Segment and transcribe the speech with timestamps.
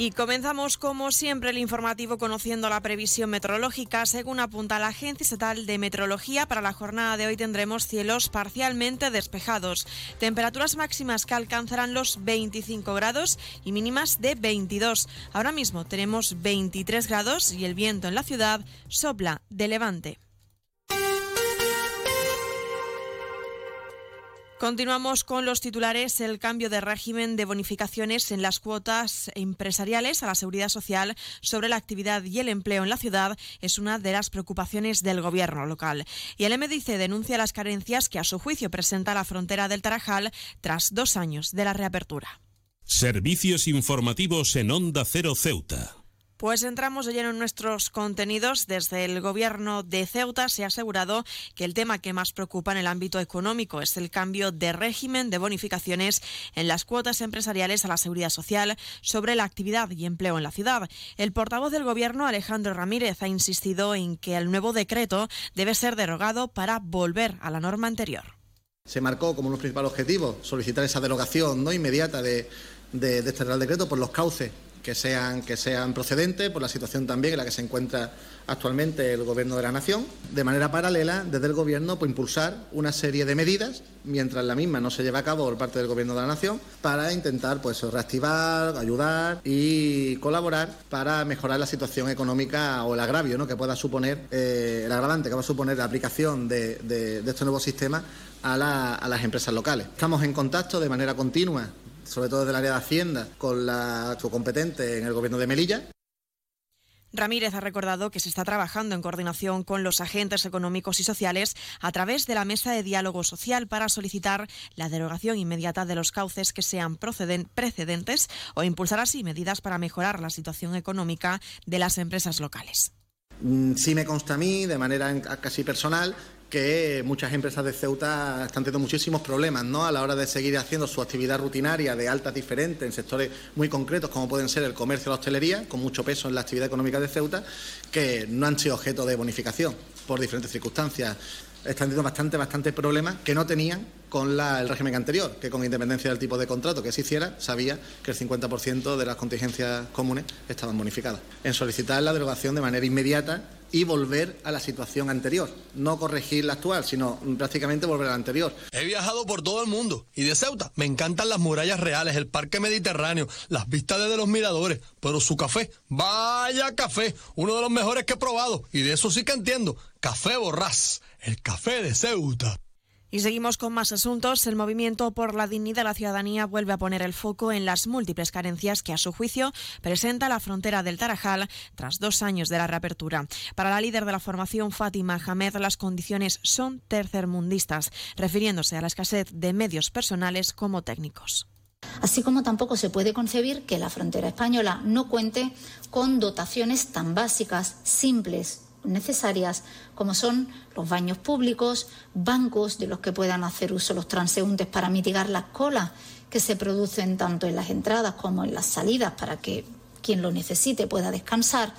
[0.00, 4.06] Y comenzamos como siempre el informativo conociendo la previsión meteorológica.
[4.06, 9.10] Según apunta la Agencia Estatal de Meteorología, para la jornada de hoy tendremos cielos parcialmente
[9.10, 9.86] despejados,
[10.18, 15.06] temperaturas máximas que alcanzarán los 25 grados y mínimas de 22.
[15.34, 20.29] Ahora mismo tenemos 23 grados y el viento en la ciudad sopla de levante.
[24.60, 26.20] Continuamos con los titulares.
[26.20, 31.70] El cambio de régimen de bonificaciones en las cuotas empresariales a la seguridad social sobre
[31.70, 35.64] la actividad y el empleo en la ciudad es una de las preocupaciones del gobierno
[35.64, 36.04] local.
[36.36, 40.30] Y el MDC denuncia las carencias que a su juicio presenta la frontera del Tarajal
[40.60, 42.42] tras dos años de la reapertura.
[42.84, 45.99] Servicios informativos en Onda Cero Ceuta.
[46.40, 48.66] Pues entramos lleno en nuestros contenidos.
[48.66, 51.22] Desde el gobierno de Ceuta se ha asegurado
[51.54, 55.28] que el tema que más preocupa en el ámbito económico es el cambio de régimen
[55.28, 56.22] de bonificaciones
[56.54, 60.50] en las cuotas empresariales a la seguridad social sobre la actividad y empleo en la
[60.50, 60.88] ciudad.
[61.18, 65.94] El portavoz del gobierno, Alejandro Ramírez, ha insistido en que el nuevo decreto debe ser
[65.94, 68.24] derogado para volver a la norma anterior.
[68.86, 72.48] Se marcó como uno de los principales objetivos solicitar esa derogación no inmediata de
[72.94, 74.50] este Real Decreto por los cauces
[74.82, 78.12] que sean, que sean procedentes por la situación también en la que se encuentra
[78.46, 80.06] actualmente el Gobierno de la Nación.
[80.32, 84.80] De manera paralela, desde el Gobierno, pues, impulsar una serie de medidas, mientras la misma
[84.80, 87.82] no se lleva a cabo por parte del Gobierno de la Nación, para intentar pues,
[87.82, 93.46] reactivar, ayudar y colaborar para mejorar la situación económica o el agravio ¿no?
[93.46, 97.30] que pueda suponer, eh, el agravante que va a suponer la aplicación de, de, de
[97.30, 98.02] este nuevo sistema
[98.42, 99.86] a, la, a las empresas locales.
[99.86, 101.68] Estamos en contacto de manera continua
[102.10, 105.82] sobre todo del área de Hacienda, con la su competente en el gobierno de Melilla.
[107.12, 111.56] Ramírez ha recordado que se está trabajando en coordinación con los agentes económicos y sociales
[111.80, 116.12] a través de la mesa de diálogo social para solicitar la derogación inmediata de los
[116.12, 121.98] cauces que sean precedentes o impulsar así medidas para mejorar la situación económica de las
[121.98, 122.92] empresas locales.
[123.74, 126.14] Sí me consta a mí, de manera casi personal,
[126.50, 129.86] que muchas empresas de Ceuta están teniendo muchísimos problemas ¿no?
[129.86, 133.68] a la hora de seguir haciendo su actividad rutinaria de altas diferentes en sectores muy
[133.68, 136.66] concretos como pueden ser el comercio y la hostelería, con mucho peso en la actividad
[136.66, 137.44] económica de Ceuta,
[137.92, 139.74] que no han sido objeto de bonificación
[140.06, 141.16] por diferentes circunstancias.
[141.64, 146.10] Están teniendo bastante, bastante problemas que no tenían con el régimen anterior, que con independencia
[146.10, 150.24] del tipo de contrato que se hiciera, sabía que el 50% de las contingencias comunes
[150.48, 151.20] estaban bonificadas.
[151.44, 155.48] En solicitar la derogación de manera inmediata y volver a la situación anterior.
[155.74, 158.52] No corregir la actual, sino prácticamente volver a la anterior.
[158.72, 162.26] He viajado por todo el mundo y de Ceuta me encantan las murallas reales, el
[162.26, 167.70] parque mediterráneo, las vistas desde los miradores, pero su café, vaya café, uno de los
[167.70, 169.76] mejores que he probado y de eso sí que entiendo.
[170.00, 172.56] Café Borrás, el café de Ceuta.
[173.12, 174.46] Y seguimos con más asuntos.
[174.46, 177.88] El movimiento por la dignidad de la ciudadanía vuelve a poner el foco en las
[177.88, 182.58] múltiples carencias que, a su juicio, presenta la frontera del Tarajal tras dos años de
[182.58, 183.26] la reapertura.
[183.56, 188.86] Para la líder de la formación, Fátima Hamed, las condiciones son tercermundistas, refiriéndose a la
[188.86, 191.48] escasez de medios personales como técnicos.
[192.02, 195.52] Así como tampoco se puede concebir que la frontera española no cuente
[195.90, 199.64] con dotaciones tan básicas, simples, necesarias
[199.94, 204.88] como son los baños públicos, bancos de los que puedan hacer uso los transeúntes para
[204.88, 205.90] mitigar las colas
[206.28, 209.64] que se producen tanto en las entradas como en las salidas para que
[210.02, 211.74] quien lo necesite pueda descansar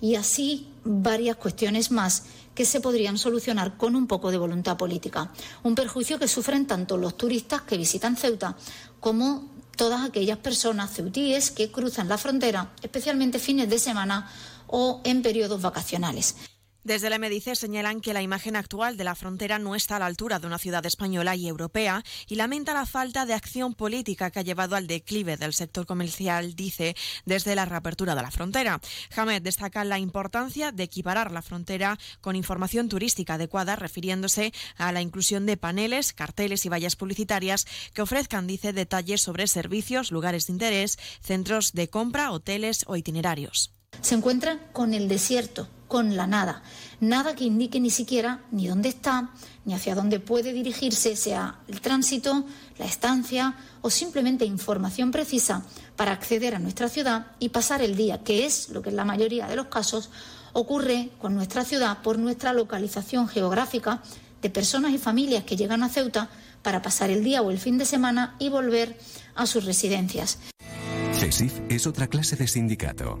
[0.00, 5.32] y así varias cuestiones más que se podrían solucionar con un poco de voluntad política.
[5.62, 8.56] Un perjuicio que sufren tanto los turistas que visitan Ceuta
[9.00, 14.30] como todas aquellas personas ceutíes que cruzan la frontera, especialmente fines de semana
[14.66, 16.36] o en periodos vacacionales.
[16.84, 20.04] Desde el MDC señalan que la imagen actual de la frontera no está a la
[20.04, 24.40] altura de una ciudad española y europea y lamenta la falta de acción política que
[24.40, 26.94] ha llevado al declive del sector comercial, dice,
[27.24, 28.82] desde la reapertura de la frontera.
[29.16, 35.00] Hamed destaca la importancia de equiparar la frontera con información turística adecuada, refiriéndose a la
[35.00, 40.52] inclusión de paneles, carteles y vallas publicitarias que ofrezcan, dice, detalles sobre servicios, lugares de
[40.52, 43.72] interés, centros de compra, hoteles o itinerarios.
[44.00, 46.62] Se encuentra con el desierto, con la nada.
[47.00, 49.30] Nada que indique ni siquiera ni dónde está,
[49.64, 52.44] ni hacia dónde puede dirigirse, sea el tránsito,
[52.78, 55.64] la estancia o simplemente información precisa
[55.96, 59.04] para acceder a nuestra ciudad y pasar el día, que es lo que en la
[59.04, 60.10] mayoría de los casos
[60.52, 64.02] ocurre con nuestra ciudad por nuestra localización geográfica
[64.40, 66.28] de personas y familias que llegan a Ceuta
[66.62, 68.98] para pasar el día o el fin de semana y volver
[69.34, 70.38] a sus residencias.
[71.12, 73.20] CESIF es otra clase de sindicato.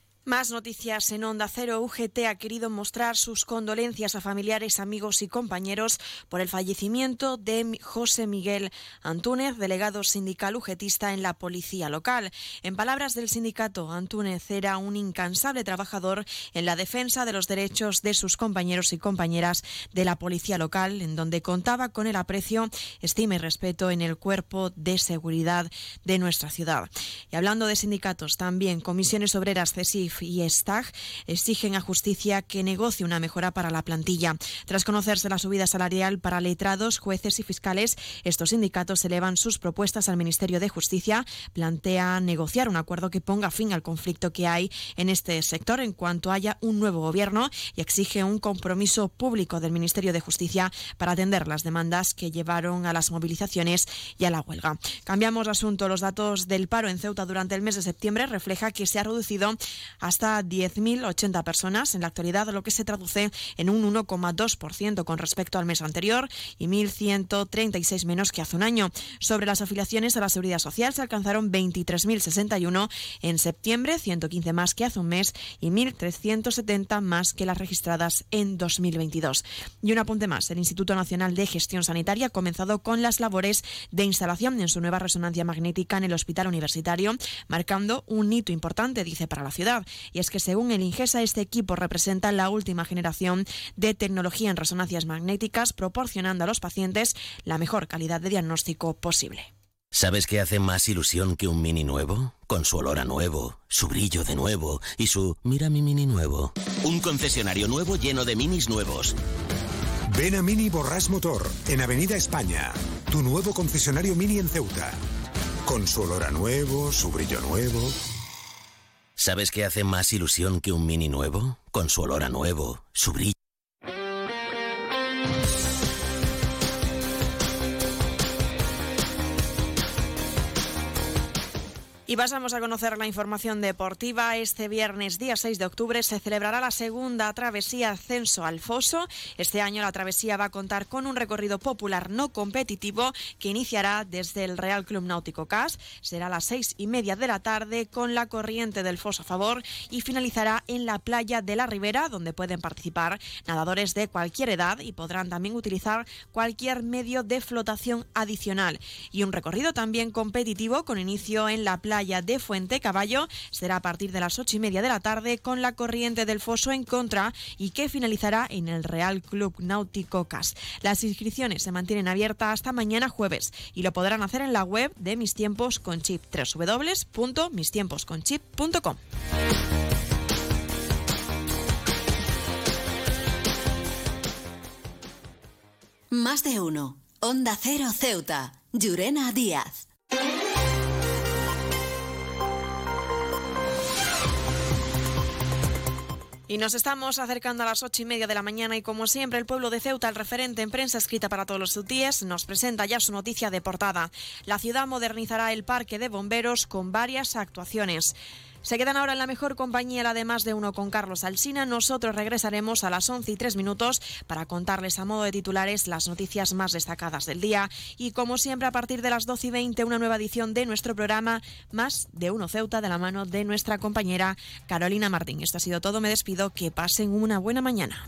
[0.31, 1.81] Más noticias en Onda Cero.
[1.81, 5.99] UGT ha querido mostrar sus condolencias a familiares, amigos y compañeros
[6.29, 12.31] por el fallecimiento de José Miguel Antúnez, delegado sindical ugetista en la policía local.
[12.63, 16.23] En palabras del sindicato, Antúnez era un incansable trabajador
[16.53, 21.01] en la defensa de los derechos de sus compañeros y compañeras de la policía local,
[21.01, 22.69] en donde contaba con el aprecio,
[23.01, 25.69] estima y respeto en el cuerpo de seguridad
[26.05, 26.89] de nuestra ciudad.
[27.29, 30.85] Y hablando de sindicatos, también comisiones obreras CESIF y STAG
[31.27, 34.35] exigen a justicia que negocie una mejora para la plantilla.
[34.65, 40.09] Tras conocerse la subida salarial para letrados, jueces y fiscales, estos sindicatos elevan sus propuestas
[40.09, 44.71] al Ministerio de Justicia, plantean negociar un acuerdo que ponga fin al conflicto que hay
[44.95, 49.71] en este sector en cuanto haya un nuevo gobierno y exige un compromiso público del
[49.71, 54.41] Ministerio de Justicia para atender las demandas que llevaron a las movilizaciones y a la
[54.41, 54.77] huelga.
[55.03, 55.87] Cambiamos asunto.
[55.87, 59.03] Los datos del paro en Ceuta durante el mes de septiembre refleja que se ha
[59.03, 59.55] reducido
[60.01, 65.57] hasta 10.080 personas en la actualidad, lo que se traduce en un 1,2% con respecto
[65.57, 66.27] al mes anterior
[66.57, 68.89] y 1.136 menos que hace un año.
[69.19, 72.89] Sobre las afiliaciones a la Seguridad Social se alcanzaron 23.061
[73.21, 78.57] en septiembre, 115 más que hace un mes y 1.370 más que las registradas en
[78.57, 79.45] 2022.
[79.81, 83.63] Y un apunte más, el Instituto Nacional de Gestión Sanitaria ha comenzado con las labores
[83.91, 87.15] de instalación en su nueva resonancia magnética en el Hospital Universitario,
[87.47, 89.85] marcando un hito importante, dice, para la ciudad.
[90.11, 93.45] Y es que según el Ingesa, este equipo representa la última generación
[93.75, 99.53] de tecnología en resonancias magnéticas, proporcionando a los pacientes la mejor calidad de diagnóstico posible.
[99.93, 102.33] ¿Sabes qué hace más ilusión que un mini nuevo?
[102.47, 106.53] Con su olor a nuevo, su brillo de nuevo y su mira mi mini nuevo.
[106.83, 109.15] Un concesionario nuevo lleno de minis nuevos.
[110.17, 112.71] Ven a Mini Borras Motor, en Avenida España.
[113.11, 114.91] Tu nuevo concesionario Mini en Ceuta.
[115.65, 117.81] Con su olor a nuevo, su brillo nuevo.
[119.23, 121.59] ¿Sabes qué hace más ilusión que un mini nuevo?
[121.69, 123.40] Con su olor a nuevo, su brillo.
[132.11, 134.35] Y pasamos a conocer la información deportiva.
[134.35, 139.07] Este viernes, día 6 de octubre, se celebrará la segunda travesía Ascenso al Foso.
[139.37, 144.03] Este año la travesía va a contar con un recorrido popular no competitivo que iniciará
[144.03, 145.79] desde el Real Club Náutico CAS.
[146.01, 149.25] Será a las seis y media de la tarde con la corriente del Foso a
[149.25, 154.49] favor y finalizará en la playa de la Ribera, donde pueden participar nadadores de cualquier
[154.49, 158.81] edad y podrán también utilizar cualquier medio de flotación adicional.
[159.13, 164.11] Y un recorrido también competitivo con inicio en la de Fuente Caballo será a partir
[164.11, 167.31] de las ocho y media de la tarde con la corriente del Foso en contra
[167.59, 170.55] y que finalizará en el Real Club Náutico CAS.
[170.81, 174.91] Las inscripciones se mantienen abiertas hasta mañana jueves y lo podrán hacer en la web
[174.97, 178.95] de Mis Tiempos con Chip www.mistiemposconchip.com.
[186.09, 186.97] Más de uno.
[187.19, 188.53] Onda Cero Ceuta.
[188.73, 189.90] Llurena Díaz.
[196.51, 199.39] Y nos estamos acercando a las ocho y media de la mañana y como siempre
[199.39, 202.85] el pueblo de Ceuta, el referente en prensa escrita para todos los ceutíes, nos presenta
[202.85, 204.11] ya su noticia de portada.
[204.43, 208.17] La ciudad modernizará el parque de bomberos con varias actuaciones.
[208.61, 211.65] Se quedan ahora en la mejor compañía, la de más de uno con Carlos Alsina.
[211.65, 216.07] Nosotros regresaremos a las 11 y 3 minutos para contarles a modo de titulares las
[216.07, 217.69] noticias más destacadas del día.
[217.97, 220.95] Y como siempre, a partir de las 12 y 20, una nueva edición de nuestro
[220.95, 221.41] programa
[221.71, 224.37] Más de uno Ceuta de la mano de nuestra compañera
[224.67, 225.41] Carolina Martín.
[225.41, 225.99] Esto ha sido todo.
[225.99, 226.51] Me despido.
[226.51, 228.07] Que pasen una buena mañana.